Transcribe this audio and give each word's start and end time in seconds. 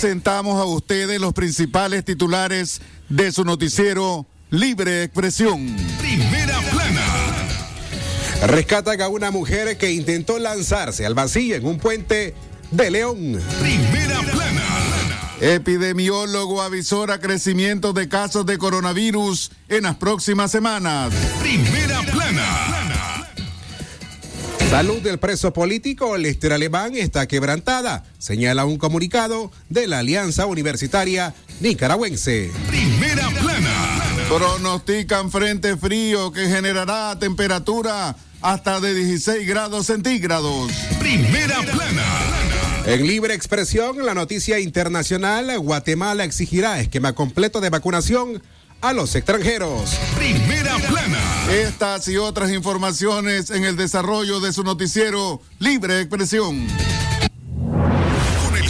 Presentamos 0.00 0.58
a 0.58 0.64
ustedes 0.64 1.20
los 1.20 1.34
principales 1.34 2.06
titulares 2.06 2.80
de 3.10 3.30
su 3.32 3.44
noticiero 3.44 4.24
Libre 4.48 5.02
Expresión. 5.02 5.76
Primera 5.98 6.58
plana. 6.72 7.04
Rescatan 8.46 9.02
a 9.02 9.08
una 9.08 9.30
mujer 9.30 9.76
que 9.76 9.92
intentó 9.92 10.38
lanzarse 10.38 11.04
al 11.04 11.12
vacío 11.12 11.54
en 11.54 11.66
un 11.66 11.78
puente 11.78 12.34
de 12.70 12.90
León. 12.90 13.42
Primera 13.60 14.22
plana. 14.22 14.62
Epidemiólogo 15.42 16.62
avisora 16.62 17.20
crecimiento 17.20 17.92
de 17.92 18.08
casos 18.08 18.46
de 18.46 18.56
coronavirus 18.56 19.50
en 19.68 19.82
las 19.82 19.96
próximas 19.96 20.50
semanas. 20.50 21.12
Primera 21.42 22.00
plana. 22.10 22.69
Salud 24.70 25.02
del 25.02 25.18
preso 25.18 25.52
político 25.52 26.16
Lester 26.16 26.52
Alemán 26.52 26.94
está 26.94 27.26
quebrantada, 27.26 28.04
señala 28.18 28.64
un 28.64 28.78
comunicado 28.78 29.50
de 29.68 29.88
la 29.88 29.98
Alianza 29.98 30.46
Universitaria 30.46 31.34
Nicaragüense. 31.58 32.52
Primera 32.68 33.28
plana. 33.30 34.04
Pronostican 34.28 35.32
frente 35.32 35.76
frío 35.76 36.30
que 36.30 36.46
generará 36.46 37.18
temperatura 37.18 38.14
hasta 38.42 38.78
de 38.78 38.94
16 38.94 39.44
grados 39.48 39.86
centígrados. 39.86 40.70
Primera 41.00 41.60
plana. 41.62 42.06
En 42.86 43.08
libre 43.08 43.34
expresión, 43.34 44.06
la 44.06 44.14
noticia 44.14 44.60
internacional, 44.60 45.58
Guatemala 45.58 46.22
exigirá 46.22 46.78
esquema 46.78 47.12
completo 47.12 47.60
de 47.60 47.70
vacunación 47.70 48.40
a 48.82 48.92
los 48.92 49.16
extranjeros. 49.16 49.98
Primera 50.16 50.76
plana. 50.76 51.19
Estas 51.50 52.06
y 52.06 52.16
otras 52.16 52.52
informaciones 52.52 53.50
en 53.50 53.64
el 53.64 53.76
desarrollo 53.76 54.38
de 54.38 54.52
su 54.52 54.62
noticiero 54.62 55.42
Libre 55.58 56.00
Expresión. 56.00 56.68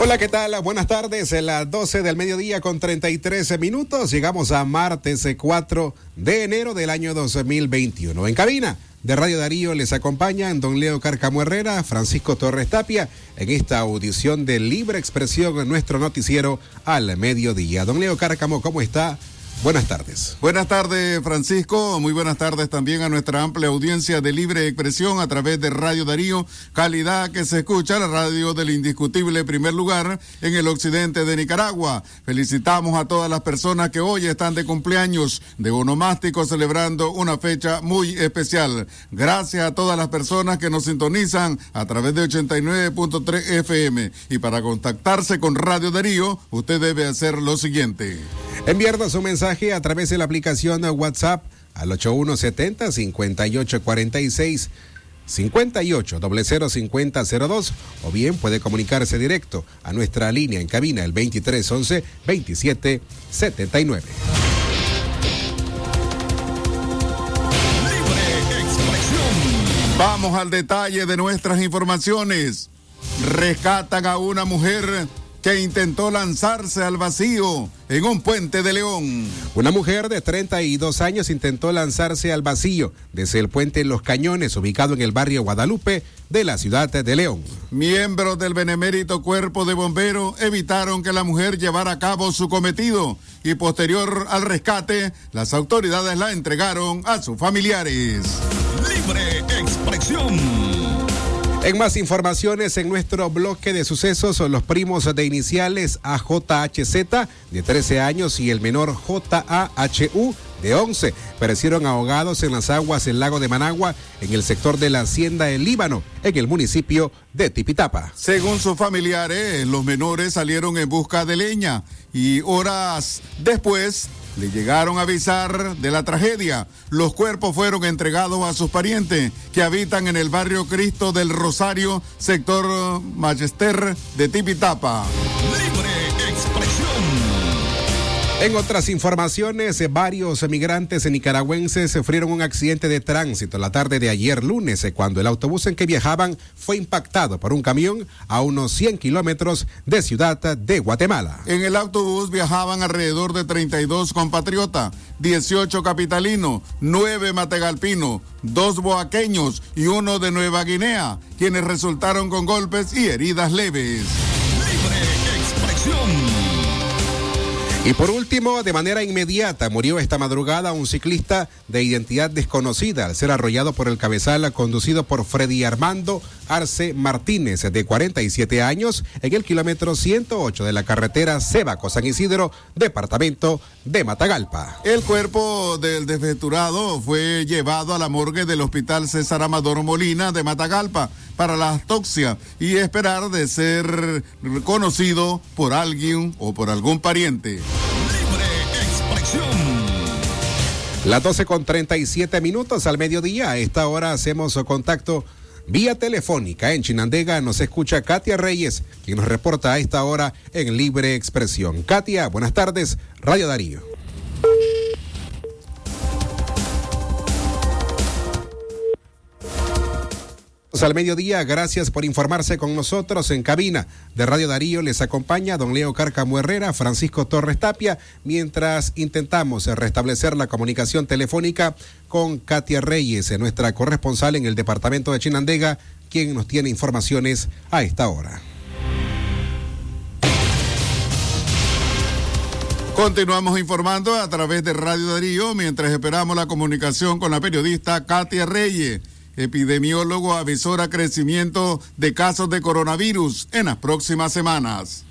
Hola, 0.00 0.18
¿qué 0.18 0.28
tal? 0.28 0.60
Buenas 0.60 0.88
tardes. 0.88 1.32
En 1.32 1.46
las 1.46 1.70
12 1.70 2.02
del 2.02 2.16
mediodía 2.16 2.60
con 2.60 2.80
33 2.80 3.58
minutos 3.60 4.10
llegamos 4.10 4.50
a 4.50 4.64
martes 4.64 5.26
4 5.38 5.94
de 6.16 6.42
enero 6.42 6.74
del 6.74 6.90
año 6.90 7.14
2021. 7.14 8.26
En 8.26 8.34
cabina 8.34 8.76
de 9.04 9.16
Radio 9.16 9.38
Darío 9.38 9.72
les 9.72 9.92
acompañan 9.92 10.60
don 10.60 10.80
Leo 10.80 10.98
Carcamo 10.98 11.42
Herrera, 11.42 11.82
Francisco 11.84 12.36
Torres 12.36 12.68
Tapia, 12.68 13.08
en 13.36 13.50
esta 13.50 13.78
audición 13.78 14.44
de 14.44 14.58
libre 14.58 14.98
expresión 14.98 15.58
en 15.60 15.68
nuestro 15.68 15.98
noticiero 16.00 16.58
al 16.84 17.16
mediodía. 17.16 17.84
Don 17.84 18.00
Leo 18.00 18.16
Cárcamo, 18.16 18.60
¿cómo 18.60 18.80
está? 18.80 19.16
Buenas 19.64 19.88
tardes. 19.88 20.36
Buenas 20.42 20.68
tardes, 20.68 21.22
Francisco. 21.22 21.98
Muy 21.98 22.12
buenas 22.12 22.36
tardes 22.36 22.68
también 22.68 23.00
a 23.00 23.08
nuestra 23.08 23.42
amplia 23.42 23.68
audiencia 23.68 24.20
de 24.20 24.30
libre 24.30 24.68
expresión 24.68 25.20
a 25.20 25.26
través 25.26 25.58
de 25.58 25.70
Radio 25.70 26.04
Darío, 26.04 26.46
calidad 26.74 27.30
que 27.30 27.46
se 27.46 27.60
escucha, 27.60 27.98
la 27.98 28.06
radio 28.06 28.52
del 28.52 28.68
indiscutible 28.68 29.42
primer 29.44 29.72
lugar 29.72 30.20
en 30.42 30.54
el 30.54 30.68
occidente 30.68 31.24
de 31.24 31.36
Nicaragua. 31.36 32.02
Felicitamos 32.26 32.94
a 32.98 33.06
todas 33.06 33.30
las 33.30 33.40
personas 33.40 33.88
que 33.88 34.00
hoy 34.00 34.26
están 34.26 34.54
de 34.54 34.66
cumpleaños 34.66 35.40
de 35.56 35.70
onomástico 35.70 36.44
celebrando 36.44 37.12
una 37.12 37.38
fecha 37.38 37.80
muy 37.80 38.18
especial. 38.18 38.86
Gracias 39.12 39.66
a 39.66 39.74
todas 39.74 39.96
las 39.96 40.08
personas 40.08 40.58
que 40.58 40.68
nos 40.68 40.84
sintonizan 40.84 41.58
a 41.72 41.86
través 41.86 42.14
de 42.14 42.28
89.3 42.28 43.50
FM. 43.60 44.12
Y 44.28 44.36
para 44.36 44.60
contactarse 44.60 45.40
con 45.40 45.54
Radio 45.54 45.90
Darío, 45.90 46.38
usted 46.50 46.82
debe 46.82 47.06
hacer 47.06 47.38
lo 47.38 47.56
siguiente. 47.56 48.20
Enviarnos 48.66 49.14
un 49.14 49.24
mensaje 49.24 49.53
a 49.72 49.80
través 49.80 50.10
de 50.10 50.18
la 50.18 50.24
aplicación 50.24 50.82
WhatsApp 50.90 51.44
al 51.74 51.90
8170-5846. 51.90 54.68
58 55.26 56.20
005002 56.20 57.72
o 58.02 58.12
bien 58.12 58.36
puede 58.36 58.60
comunicarse 58.60 59.18
directo 59.18 59.64
a 59.82 59.94
nuestra 59.94 60.30
línea 60.32 60.60
en 60.60 60.66
cabina 60.66 61.02
el 61.02 61.14
2311 61.14 62.04
2779. 62.26 64.02
Libre 67.82 68.60
expresión. 68.60 69.96
Vamos 69.96 70.38
al 70.38 70.50
detalle 70.50 71.06
de 71.06 71.16
nuestras 71.16 71.62
informaciones. 71.62 72.68
Rescatan 73.30 74.04
a 74.04 74.18
una 74.18 74.44
mujer 74.44 75.08
que 75.44 75.60
intentó 75.60 76.10
lanzarse 76.10 76.82
al 76.82 76.96
vacío 76.96 77.68
en 77.90 78.04
un 78.04 78.22
puente 78.22 78.62
de 78.62 78.72
León. 78.72 79.28
Una 79.54 79.70
mujer 79.70 80.08
de 80.08 80.22
32 80.22 81.02
años 81.02 81.28
intentó 81.28 81.70
lanzarse 81.70 82.32
al 82.32 82.40
vacío 82.40 82.94
desde 83.12 83.40
el 83.40 83.50
puente 83.50 83.84
Los 83.84 84.00
Cañones, 84.00 84.56
ubicado 84.56 84.94
en 84.94 85.02
el 85.02 85.12
barrio 85.12 85.42
Guadalupe 85.42 86.02
de 86.30 86.44
la 86.44 86.56
ciudad 86.56 86.88
de 86.88 87.14
León. 87.14 87.44
Miembros 87.70 88.38
del 88.38 88.54
benemérito 88.54 89.20
cuerpo 89.20 89.66
de 89.66 89.74
bomberos 89.74 90.40
evitaron 90.40 91.02
que 91.02 91.12
la 91.12 91.24
mujer 91.24 91.58
llevara 91.58 91.90
a 91.90 91.98
cabo 91.98 92.32
su 92.32 92.48
cometido 92.48 93.18
y 93.42 93.54
posterior 93.54 94.26
al 94.30 94.40
rescate, 94.40 95.12
las 95.32 95.52
autoridades 95.52 96.16
la 96.16 96.32
entregaron 96.32 97.02
a 97.04 97.20
sus 97.20 97.36
familiares. 97.36 98.22
Libre 98.88 99.40
expresión. 99.60 100.63
En 101.64 101.78
más 101.78 101.96
informaciones 101.96 102.76
en 102.76 102.90
nuestro 102.90 103.30
bloque 103.30 103.72
de 103.72 103.86
sucesos 103.86 104.38
los 104.38 104.62
primos 104.62 105.14
de 105.14 105.24
iniciales 105.24 105.98
AJHZ 106.02 106.94
de 107.50 107.62
13 107.62 108.00
años 108.00 108.38
y 108.38 108.50
el 108.50 108.60
menor 108.60 108.94
JAHU 108.94 110.34
de 110.60 110.74
11 110.74 111.14
perecieron 111.40 111.86
ahogados 111.86 112.42
en 112.42 112.52
las 112.52 112.68
aguas 112.68 113.06
del 113.06 113.18
lago 113.18 113.40
de 113.40 113.48
Managua 113.48 113.94
en 114.20 114.34
el 114.34 114.42
sector 114.42 114.78
de 114.78 114.90
la 114.90 115.00
hacienda 115.00 115.48
El 115.48 115.64
Líbano 115.64 116.02
en 116.22 116.36
el 116.36 116.46
municipio 116.46 117.10
de 117.32 117.48
Tipitapa. 117.48 118.12
Según 118.14 118.60
sus 118.60 118.76
familiares, 118.76 119.66
los 119.66 119.86
menores 119.86 120.34
salieron 120.34 120.76
en 120.76 120.90
busca 120.90 121.24
de 121.24 121.36
leña 121.36 121.82
y 122.12 122.42
horas 122.42 123.22
después 123.42 124.10
le 124.36 124.50
llegaron 124.50 124.98
a 124.98 125.02
avisar 125.02 125.76
de 125.76 125.90
la 125.90 126.02
tragedia. 126.02 126.66
Los 126.90 127.14
cuerpos 127.14 127.54
fueron 127.54 127.84
entregados 127.84 128.44
a 128.44 128.54
sus 128.54 128.70
parientes 128.70 129.32
que 129.52 129.62
habitan 129.62 130.08
en 130.08 130.16
el 130.16 130.28
barrio 130.28 130.66
Cristo 130.66 131.12
del 131.12 131.30
Rosario, 131.30 132.02
sector 132.18 133.00
Majester 133.00 133.96
de 134.16 134.28
Tipitapa. 134.28 135.04
Libre 135.52 136.30
expresión. 136.30 137.33
En 138.40 138.56
otras 138.56 138.88
informaciones, 138.88 139.80
eh, 139.80 139.88
varios 139.88 140.42
emigrantes 140.42 141.10
nicaragüenses 141.10 141.92
sufrieron 141.92 142.30
un 142.30 142.42
accidente 142.42 142.88
de 142.88 143.00
tránsito 143.00 143.58
la 143.58 143.70
tarde 143.70 144.00
de 144.00 144.10
ayer 144.10 144.42
lunes, 144.42 144.84
eh, 144.84 144.92
cuando 144.92 145.20
el 145.20 145.26
autobús 145.26 145.66
en 145.66 145.76
que 145.76 145.86
viajaban 145.86 146.36
fue 146.54 146.76
impactado 146.76 147.38
por 147.38 147.52
un 147.52 147.62
camión 147.62 148.06
a 148.28 148.42
unos 148.42 148.72
100 148.72 148.98
kilómetros 148.98 149.66
de 149.86 150.02
Ciudad 150.02 150.38
de 150.56 150.78
Guatemala. 150.80 151.40
En 151.46 151.62
el 151.62 151.76
autobús 151.76 152.30
viajaban 152.30 152.82
alrededor 152.82 153.32
de 153.32 153.44
32 153.44 154.12
compatriotas, 154.12 154.92
18 155.20 155.82
capitalinos, 155.82 156.60
9 156.80 157.32
mategalpinos, 157.32 158.20
2 158.42 158.80
boaqueños 158.80 159.62
y 159.74 159.86
uno 159.86 160.18
de 160.18 160.32
Nueva 160.32 160.64
Guinea, 160.64 161.18
quienes 161.38 161.64
resultaron 161.64 162.28
con 162.28 162.46
golpes 162.46 162.94
y 162.94 163.08
heridas 163.08 163.52
leves. 163.52 164.02
Libre 164.58 165.14
expresión. 165.38 166.23
Y 167.86 167.92
por 167.92 168.08
último, 168.08 168.62
de 168.62 168.72
manera 168.72 169.02
inmediata, 169.02 169.68
murió 169.68 169.98
esta 169.98 170.16
madrugada 170.16 170.72
un 170.72 170.86
ciclista 170.86 171.50
de 171.68 171.82
identidad 171.82 172.30
desconocida. 172.30 173.04
Al 173.04 173.14
ser 173.14 173.30
arrollado 173.30 173.74
por 173.74 173.88
el 173.88 173.98
cabezal 173.98 174.50
conducido 174.54 175.04
por 175.04 175.26
Freddy 175.26 175.64
Armando 175.64 176.22
Arce 176.48 176.94
Martínez, 176.94 177.62
de 177.62 177.84
47 177.84 178.62
años, 178.62 179.04
en 179.22 179.34
el 179.34 179.44
kilómetro 179.44 179.94
108 179.94 180.64
de 180.64 180.72
la 180.72 180.82
carretera 180.84 181.40
Cebaco 181.40 181.90
San 181.90 182.04
Isidro, 182.04 182.50
departamento 182.74 183.60
de 183.84 184.04
Matagalpa. 184.04 184.80
El 184.84 185.02
cuerpo 185.02 185.78
del 185.78 186.06
desventurado 186.06 187.00
fue 187.00 187.44
llevado 187.46 187.94
a 187.94 187.98
la 187.98 188.08
morgue 188.08 188.44
del 188.44 188.60
Hospital 188.60 189.08
César 189.08 189.42
Amador 189.42 189.82
Molina 189.82 190.32
de 190.32 190.42
Matagalpa 190.42 191.10
para 191.36 191.56
la 191.56 191.70
autopsia 191.70 192.38
y 192.60 192.76
esperar 192.76 193.30
de 193.30 193.48
ser 193.48 194.22
reconocido 194.42 195.40
por 195.56 195.72
alguien 195.72 196.34
o 196.38 196.54
por 196.54 196.70
algún 196.70 197.00
pariente. 197.00 197.60
Las 201.04 201.22
12 201.22 201.44
con 201.44 201.66
37 201.66 202.40
minutos 202.40 202.86
al 202.86 202.96
mediodía. 202.96 203.50
A 203.50 203.58
esta 203.58 203.86
hora 203.88 204.12
hacemos 204.12 204.58
contacto 204.66 205.22
Vía 205.66 205.94
telefónica 205.94 206.74
en 206.74 206.82
Chinandega 206.82 207.40
nos 207.40 207.60
escucha 207.60 208.02
Katia 208.02 208.36
Reyes, 208.36 208.82
quien 209.04 209.16
nos 209.16 209.26
reporta 209.26 209.72
a 209.72 209.78
esta 209.78 210.04
hora 210.04 210.34
en 210.52 210.76
Libre 210.76 211.14
Expresión. 211.14 211.82
Katia, 211.82 212.28
buenas 212.28 212.52
tardes, 212.52 212.98
Radio 213.20 213.48
Darío. 213.48 213.93
Al 220.82 220.94
mediodía, 220.94 221.44
gracias 221.44 221.90
por 221.90 222.04
informarse 222.04 222.58
con 222.58 222.74
nosotros 222.74 223.30
en 223.30 223.42
cabina 223.42 223.86
de 224.16 224.26
Radio 224.26 224.48
Darío. 224.48 224.82
Les 224.82 225.00
acompaña 225.00 225.56
don 225.56 225.72
Leo 225.72 225.92
Cárcamo 225.92 226.38
Herrera, 226.38 226.72
Francisco 226.72 227.26
Torres 227.26 227.58
Tapia, 227.58 227.98
mientras 228.24 228.92
intentamos 228.96 229.66
restablecer 229.66 230.36
la 230.36 230.48
comunicación 230.48 231.06
telefónica 231.06 231.76
con 232.08 232.38
Katia 232.38 232.80
Reyes, 232.80 233.38
nuestra 233.38 233.72
corresponsal 233.72 234.34
en 234.34 234.46
el 234.46 234.56
departamento 234.56 235.12
de 235.12 235.20
Chinandega, 235.20 235.78
quien 236.10 236.34
nos 236.34 236.48
tiene 236.48 236.70
informaciones 236.70 237.48
a 237.70 237.82
esta 237.82 238.08
hora. 238.08 238.40
Continuamos 242.96 243.58
informando 243.58 244.14
a 244.14 244.28
través 244.28 244.62
de 244.62 244.72
Radio 244.72 245.14
Darío 245.14 245.54
mientras 245.54 245.92
esperamos 245.92 246.36
la 246.36 246.46
comunicación 246.46 247.18
con 247.18 247.30
la 247.30 247.40
periodista 247.40 248.04
Katia 248.06 248.46
Reyes 248.46 249.00
epidemiólogo 249.36 250.34
avisora 250.34 250.90
crecimiento 250.90 251.80
de 251.96 252.14
casos 252.14 252.50
de 252.50 252.60
coronavirus 252.60 253.48
en 253.52 253.66
las 253.66 253.76
próximas 253.76 254.32
semanas. 254.32 255.04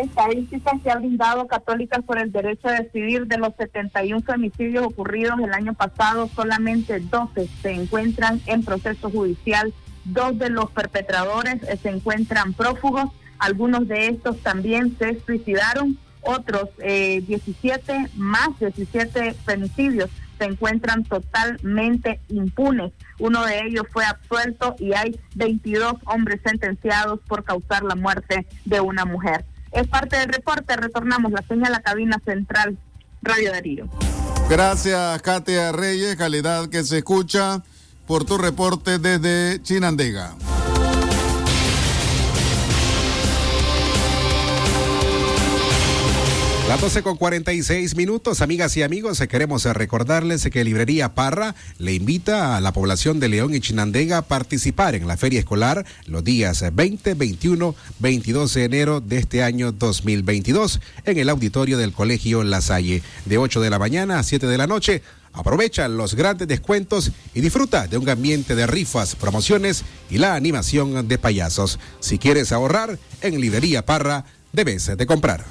Estadísticas 0.00 0.80
que 0.82 0.90
ha 0.90 0.96
brindado 0.96 1.46
Católicas 1.46 2.02
por 2.04 2.18
el 2.18 2.32
Derecho 2.32 2.68
a 2.68 2.72
Decidir 2.72 3.26
de 3.26 3.38
los 3.38 3.54
71 3.56 4.22
femicidios 4.22 4.84
ocurridos 4.84 5.38
el 5.40 5.52
año 5.52 5.74
pasado, 5.74 6.28
solamente 6.34 7.00
12 7.00 7.48
se 7.62 7.70
encuentran 7.72 8.40
en 8.46 8.64
proceso 8.64 9.10
judicial. 9.10 9.72
Dos 10.04 10.38
de 10.38 10.50
los 10.50 10.70
perpetradores 10.70 11.60
se 11.82 11.88
encuentran 11.90 12.54
prófugos, 12.54 13.10
algunos 13.38 13.86
de 13.86 14.08
estos 14.08 14.38
también 14.38 14.96
se 14.98 15.20
suicidaron, 15.20 15.98
otros 16.22 16.68
eh, 16.78 17.22
17 17.26 18.10
más 18.16 18.58
17 18.58 19.34
femicidios 19.44 20.10
se 20.38 20.46
encuentran 20.46 21.04
totalmente 21.04 22.20
impunes. 22.28 22.92
Uno 23.18 23.44
de 23.44 23.60
ellos 23.66 23.84
fue 23.92 24.04
absuelto 24.06 24.74
y 24.78 24.94
hay 24.94 25.20
22 25.34 25.94
hombres 26.06 26.40
sentenciados 26.42 27.20
por 27.28 27.44
causar 27.44 27.82
la 27.82 27.94
muerte 27.94 28.46
de 28.64 28.80
una 28.80 29.04
mujer. 29.04 29.44
Es 29.72 29.86
parte 29.88 30.16
del 30.16 30.28
reporte. 30.28 30.76
Retornamos 30.76 31.32
la 31.32 31.42
señal 31.42 31.68
a 31.68 31.78
la 31.78 31.80
cabina 31.82 32.20
central 32.24 32.78
Radio 33.22 33.52
Darío. 33.52 33.88
Gracias, 34.48 35.22
Katia 35.22 35.70
Reyes, 35.72 36.16
calidad 36.16 36.68
que 36.68 36.82
se 36.82 36.98
escucha 36.98 37.62
por 38.06 38.24
tu 38.24 38.36
reporte 38.36 38.98
desde 38.98 39.62
Chinandega. 39.62 40.34
Las 46.70 46.80
12 46.80 47.02
con 47.02 47.16
46 47.16 47.96
minutos, 47.96 48.42
amigas 48.42 48.76
y 48.76 48.84
amigos, 48.84 49.20
queremos 49.28 49.64
recordarles 49.64 50.48
que 50.52 50.62
Librería 50.62 51.16
Parra 51.16 51.56
le 51.78 51.94
invita 51.94 52.56
a 52.56 52.60
la 52.60 52.72
población 52.72 53.18
de 53.18 53.28
León 53.28 53.52
y 53.52 53.60
Chinandega 53.60 54.18
a 54.18 54.22
participar 54.22 54.94
en 54.94 55.08
la 55.08 55.16
feria 55.16 55.40
escolar 55.40 55.84
los 56.06 56.22
días 56.22 56.64
20, 56.72 57.14
21, 57.14 57.74
22 57.98 58.54
de 58.54 58.64
enero 58.64 59.00
de 59.00 59.18
este 59.18 59.42
año 59.42 59.72
2022 59.72 60.80
en 61.06 61.18
el 61.18 61.28
auditorio 61.30 61.76
del 61.76 61.92
Colegio 61.92 62.44
La 62.44 62.60
Salle, 62.60 63.02
de 63.24 63.36
8 63.36 63.60
de 63.60 63.70
la 63.70 63.80
mañana 63.80 64.20
a 64.20 64.22
7 64.22 64.46
de 64.46 64.56
la 64.56 64.68
noche. 64.68 65.02
Aprovecha 65.32 65.88
los 65.88 66.14
grandes 66.14 66.46
descuentos 66.46 67.10
y 67.34 67.40
disfruta 67.40 67.88
de 67.88 67.98
un 67.98 68.08
ambiente 68.08 68.54
de 68.54 68.68
rifas, 68.68 69.16
promociones 69.16 69.82
y 70.08 70.18
la 70.18 70.36
animación 70.36 71.08
de 71.08 71.18
payasos. 71.18 71.80
Si 71.98 72.18
quieres 72.18 72.52
ahorrar, 72.52 72.96
en 73.22 73.40
Librería 73.40 73.84
Parra 73.84 74.24
debes 74.52 74.96
de 74.96 75.06
comprar. 75.06 75.44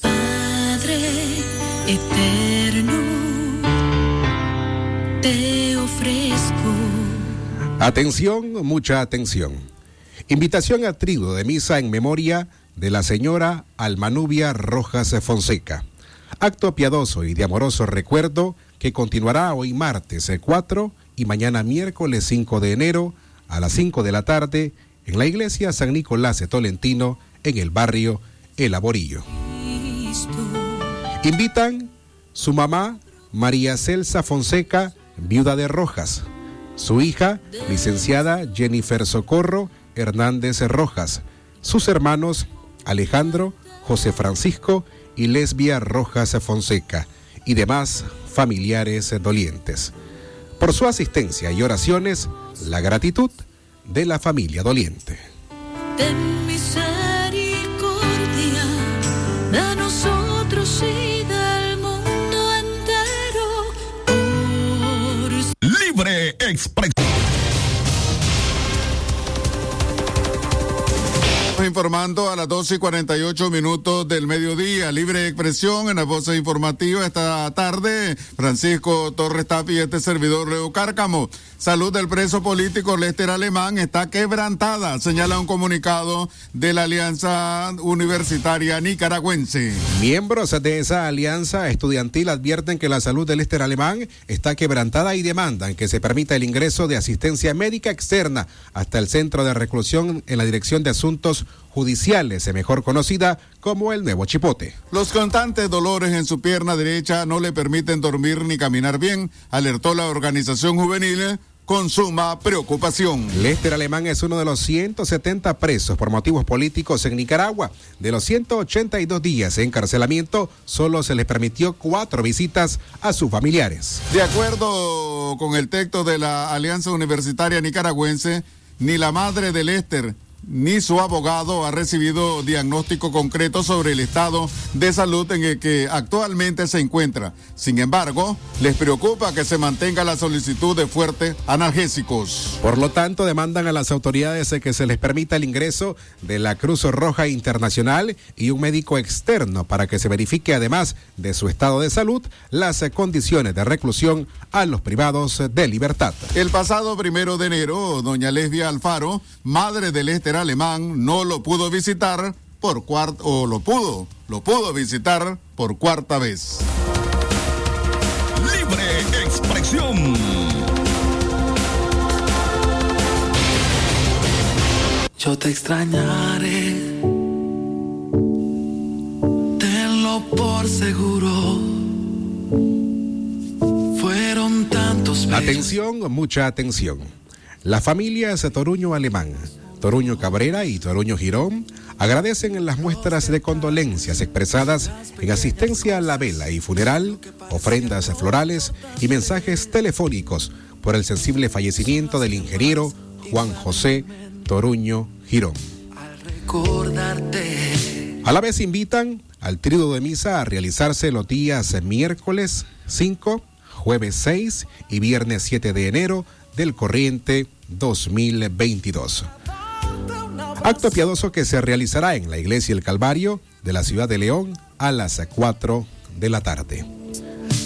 Padre 0.00 0.98
eterno, 1.86 2.92
te 5.20 5.76
ofrezco. 5.76 6.72
Atención, 7.78 8.54
mucha 8.66 9.00
atención. 9.00 9.52
Invitación 10.26 10.84
a 10.84 10.94
trigo 10.94 11.32
de 11.34 11.44
misa 11.44 11.78
en 11.78 11.90
memoria 11.90 12.48
de 12.74 12.90
la 12.90 13.04
señora 13.04 13.64
Almanubia 13.76 14.52
Rojas 14.52 15.14
Fonseca. 15.20 15.84
Acto 16.40 16.74
piadoso 16.74 17.22
y 17.22 17.34
de 17.34 17.44
amoroso 17.44 17.86
recuerdo 17.86 18.56
que 18.80 18.92
continuará 18.92 19.54
hoy 19.54 19.74
martes 19.74 20.32
4 20.40 20.90
y 21.14 21.24
mañana 21.24 21.62
miércoles 21.62 22.24
5 22.24 22.58
de 22.58 22.72
enero 22.72 23.14
a 23.46 23.60
las 23.60 23.70
5 23.74 24.02
de 24.02 24.10
la 24.10 24.22
tarde 24.24 24.72
en 25.06 25.18
la 25.18 25.26
iglesia 25.26 25.72
San 25.72 25.92
Nicolás 25.92 26.38
de 26.38 26.46
Tolentino 26.46 27.18
en 27.44 27.58
el 27.58 27.70
barrio 27.70 28.20
El 28.56 28.74
Aborillo. 28.74 29.22
Invitan 31.24 31.90
su 32.32 32.52
mamá 32.52 32.98
María 33.32 33.76
Celsa 33.76 34.22
Fonseca, 34.22 34.94
viuda 35.16 35.56
de 35.56 35.68
Rojas, 35.68 36.24
su 36.76 37.00
hija 37.00 37.40
licenciada 37.68 38.46
Jennifer 38.52 39.06
Socorro 39.06 39.70
Hernández 39.94 40.60
Rojas, 40.62 41.22
sus 41.60 41.88
hermanos 41.88 42.46
Alejandro, 42.84 43.54
José 43.82 44.12
Francisco 44.12 44.84
y 45.16 45.28
Lesbia 45.28 45.80
Rojas 45.80 46.36
Fonseca 46.40 47.06
y 47.46 47.54
demás 47.54 48.04
familiares 48.32 49.14
dolientes. 49.22 49.92
Por 50.58 50.72
su 50.72 50.86
asistencia 50.86 51.52
y 51.52 51.62
oraciones, 51.62 52.28
la 52.66 52.80
gratitud 52.80 53.30
de 53.84 54.06
la 54.06 54.18
familia 54.18 54.62
doliente. 54.62 55.18
Ten 55.96 56.46
misericordia 56.46 58.64
de 59.50 59.76
nosotros 59.76 60.82
y 60.82 61.24
del 61.24 61.76
mundo 61.78 62.54
entero. 62.56 63.72
Libre 65.60 66.30
expresión. 66.40 67.01
Informando 71.64 72.30
a 72.30 72.36
las 72.36 72.48
12 72.48 72.76
y 72.76 72.78
48 72.78 73.50
minutos 73.50 74.08
del 74.08 74.26
mediodía. 74.26 74.90
Libre 74.92 75.26
expresión 75.26 75.88
en 75.88 75.96
la 75.96 76.04
voz 76.04 76.28
informativa 76.28 77.06
esta 77.06 77.50
tarde. 77.54 78.16
Francisco 78.36 79.12
Torres 79.12 79.46
Tapi 79.46 79.74
y 79.74 79.78
este 79.78 80.00
servidor 80.00 80.48
Leo 80.48 80.72
Cárcamo. 80.72 81.30
Salud 81.58 81.92
del 81.92 82.08
preso 82.08 82.42
político 82.42 82.96
Lester 82.96 83.30
Alemán 83.30 83.78
está 83.78 84.10
quebrantada, 84.10 84.98
señala 84.98 85.38
un 85.38 85.46
comunicado 85.46 86.28
de 86.52 86.72
la 86.72 86.82
Alianza 86.84 87.70
Universitaria 87.80 88.80
Nicaragüense. 88.80 89.72
Miembros 90.00 90.60
de 90.60 90.80
esa 90.80 91.06
alianza 91.06 91.70
estudiantil 91.70 92.30
advierten 92.30 92.80
que 92.80 92.88
la 92.88 93.00
salud 93.00 93.28
de 93.28 93.36
Lester 93.36 93.62
Alemán 93.62 94.08
está 94.26 94.56
quebrantada 94.56 95.14
y 95.14 95.22
demandan 95.22 95.76
que 95.76 95.86
se 95.86 96.00
permita 96.00 96.34
el 96.34 96.42
ingreso 96.42 96.88
de 96.88 96.96
asistencia 96.96 97.54
médica 97.54 97.90
externa 97.90 98.48
hasta 98.74 98.98
el 98.98 99.06
centro 99.06 99.44
de 99.44 99.54
reclusión 99.54 100.24
en 100.26 100.38
la 100.38 100.44
Dirección 100.44 100.82
de 100.82 100.90
Asuntos 100.90 101.46
Judiciales, 101.70 102.52
mejor 102.52 102.84
conocida 102.84 103.38
como 103.60 103.94
el 103.94 104.04
Nuevo 104.04 104.26
Chipote. 104.26 104.74
Los 104.90 105.12
constantes 105.12 105.70
dolores 105.70 106.12
en 106.12 106.26
su 106.26 106.40
pierna 106.42 106.76
derecha 106.76 107.24
no 107.24 107.40
le 107.40 107.52
permiten 107.52 108.02
dormir 108.02 108.44
ni 108.44 108.58
caminar 108.58 108.98
bien, 108.98 109.30
alertó 109.50 109.94
la 109.94 110.06
organización 110.06 110.76
juvenil 110.76 111.38
con 111.64 111.88
suma 111.88 112.38
preocupación. 112.40 113.26
Lester 113.42 113.72
Alemán 113.72 114.06
es 114.06 114.22
uno 114.22 114.38
de 114.38 114.44
los 114.44 114.60
170 114.60 115.58
presos 115.58 115.96
por 115.96 116.10
motivos 116.10 116.44
políticos 116.44 117.06
en 117.06 117.16
Nicaragua. 117.16 117.70
De 117.98 118.12
los 118.12 118.24
182 118.24 119.22
días 119.22 119.56
de 119.56 119.62
encarcelamiento, 119.62 120.50
solo 120.64 121.02
se 121.02 121.14
les 121.14 121.24
permitió 121.24 121.72
cuatro 121.72 122.22
visitas 122.22 122.80
a 123.00 123.12
sus 123.12 123.30
familiares. 123.30 124.02
De 124.12 124.22
acuerdo 124.22 125.36
con 125.38 125.54
el 125.54 125.68
texto 125.68 126.04
de 126.04 126.18
la 126.18 126.52
Alianza 126.52 126.90
Universitaria 126.90 127.60
Nicaragüense, 127.60 128.42
ni 128.78 128.98
la 128.98 129.12
madre 129.12 129.52
de 129.52 129.64
Lester 129.64 130.14
ni 130.46 130.80
su 130.80 131.00
abogado 131.00 131.64
ha 131.64 131.70
recibido 131.70 132.42
diagnóstico 132.42 133.12
concreto 133.12 133.62
sobre 133.62 133.92
el 133.92 134.00
estado 134.00 134.50
de 134.74 134.92
salud 134.92 135.30
en 135.32 135.44
el 135.44 135.58
que 135.58 135.88
actualmente 135.90 136.66
se 136.66 136.80
encuentra. 136.80 137.32
Sin 137.54 137.78
embargo, 137.78 138.36
les 138.60 138.76
preocupa 138.76 139.32
que 139.32 139.44
se 139.44 139.58
mantenga 139.58 140.04
la 140.04 140.16
solicitud 140.16 140.76
de 140.76 140.86
fuertes 140.86 141.36
analgésicos. 141.46 142.58
Por 142.62 142.78
lo 142.78 142.90
tanto, 142.90 143.24
demandan 143.24 143.66
a 143.66 143.72
las 143.72 143.90
autoridades 143.90 144.52
que 144.62 144.72
se 144.72 144.86
les 144.86 144.98
permita 144.98 145.36
el 145.36 145.44
ingreso 145.44 145.96
de 146.22 146.38
la 146.38 146.56
Cruz 146.56 146.82
Roja 146.84 147.28
Internacional 147.28 148.16
y 148.36 148.50
un 148.50 148.60
médico 148.60 148.98
externo 148.98 149.64
para 149.64 149.86
que 149.86 149.98
se 149.98 150.08
verifique, 150.08 150.54
además 150.54 150.96
de 151.16 151.34
su 151.34 151.48
estado 151.48 151.80
de 151.80 151.90
salud, 151.90 152.22
las 152.50 152.84
condiciones 152.94 153.54
de 153.54 153.64
reclusión 153.64 154.26
a 154.50 154.66
los 154.66 154.80
privados 154.80 155.42
de 155.52 155.68
libertad. 155.68 156.14
El 156.34 156.50
pasado 156.50 156.96
primero 156.96 157.38
de 157.38 157.46
enero, 157.46 158.02
doña 158.02 158.30
Lesbia 158.30 158.68
Alfaro, 158.68 159.22
madre 159.44 159.92
del 159.92 160.08
este 160.08 160.31
alemán 160.36 161.04
no 161.04 161.24
lo 161.24 161.42
pudo 161.42 161.70
visitar 161.70 162.34
por 162.60 162.84
cuarta, 162.84 163.24
o 163.24 163.46
lo 163.46 163.60
pudo, 163.60 164.06
lo 164.28 164.40
pudo 164.42 164.72
visitar 164.72 165.38
por 165.56 165.78
cuarta 165.78 166.18
vez. 166.18 166.60
Libre 168.40 169.00
expresión. 169.24 170.14
Yo 175.18 175.38
te 175.38 175.50
extrañaré. 175.50 177.00
Tenlo 179.58 180.24
por 180.36 180.68
seguro. 180.68 181.60
Fueron 184.00 184.66
tantos. 184.70 185.28
Atención, 185.32 186.12
mucha 186.12 186.46
atención. 186.46 187.00
La 187.62 187.80
familia 187.80 188.32
Toruño 188.50 188.94
Alemán 188.94 189.32
Toruño 189.82 190.16
Cabrera 190.16 190.64
y 190.64 190.78
Toruño 190.78 191.18
Girón 191.18 191.66
agradecen 191.98 192.54
en 192.54 192.66
las 192.66 192.78
muestras 192.78 193.28
de 193.28 193.42
condolencias 193.42 194.20
expresadas 194.20 194.92
en 195.20 195.32
asistencia 195.32 195.98
a 195.98 196.00
la 196.00 196.18
vela 196.18 196.50
y 196.50 196.60
funeral, 196.60 197.18
ofrendas 197.50 198.08
florales 198.16 198.72
y 199.00 199.08
mensajes 199.08 199.72
telefónicos 199.72 200.52
por 200.82 200.94
el 200.94 201.04
sensible 201.04 201.48
fallecimiento 201.48 202.20
del 202.20 202.34
ingeniero 202.34 202.92
Juan 203.32 203.52
José 203.52 204.04
Toruño 204.46 205.08
Girón. 205.26 205.54
A 208.24 208.32
la 208.32 208.40
vez 208.40 208.60
invitan 208.60 209.20
al 209.40 209.58
trío 209.58 209.92
de 209.92 210.00
misa 210.00 210.40
a 210.40 210.44
realizarse 210.44 211.10
los 211.10 211.26
días 211.26 211.82
miércoles 211.82 212.66
5, 212.86 213.42
jueves 213.72 214.14
6 214.14 214.68
y 214.90 215.00
viernes 215.00 215.42
7 215.42 215.72
de 215.72 215.88
enero 215.88 216.24
del 216.54 216.72
corriente 216.76 217.48
2022. 217.68 219.24
Acto 220.64 220.90
piadoso 220.90 221.32
que 221.32 221.44
se 221.44 221.60
realizará 221.60 222.14
en 222.14 222.30
la 222.30 222.38
Iglesia 222.38 222.72
El 222.72 222.84
Calvario 222.84 223.40
de 223.64 223.72
la 223.72 223.82
ciudad 223.82 224.08
de 224.08 224.18
León 224.18 224.56
a 224.78 224.92
las 224.92 225.20
4 225.34 225.86
de 226.18 226.28
la 226.30 226.40
tarde. 226.40 226.86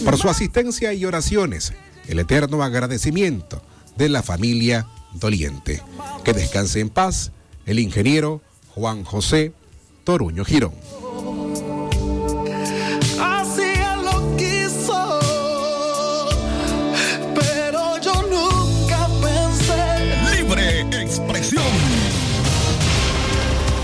Por 0.02 0.16
su 0.16 0.30
asistencia 0.30 0.94
y 0.94 1.04
oraciones, 1.04 1.74
el 2.08 2.18
eterno 2.20 2.62
agradecimiento 2.62 3.60
de 3.96 4.08
la 4.08 4.22
familia 4.22 4.86
doliente. 5.12 5.82
Que 6.24 6.32
descanse 6.32 6.80
en 6.80 6.88
paz 6.88 7.32
el 7.66 7.80
ingeniero 7.80 8.40
Juan 8.74 9.04
José 9.04 9.52
Toruño 10.04 10.44
Girón. 10.44 10.72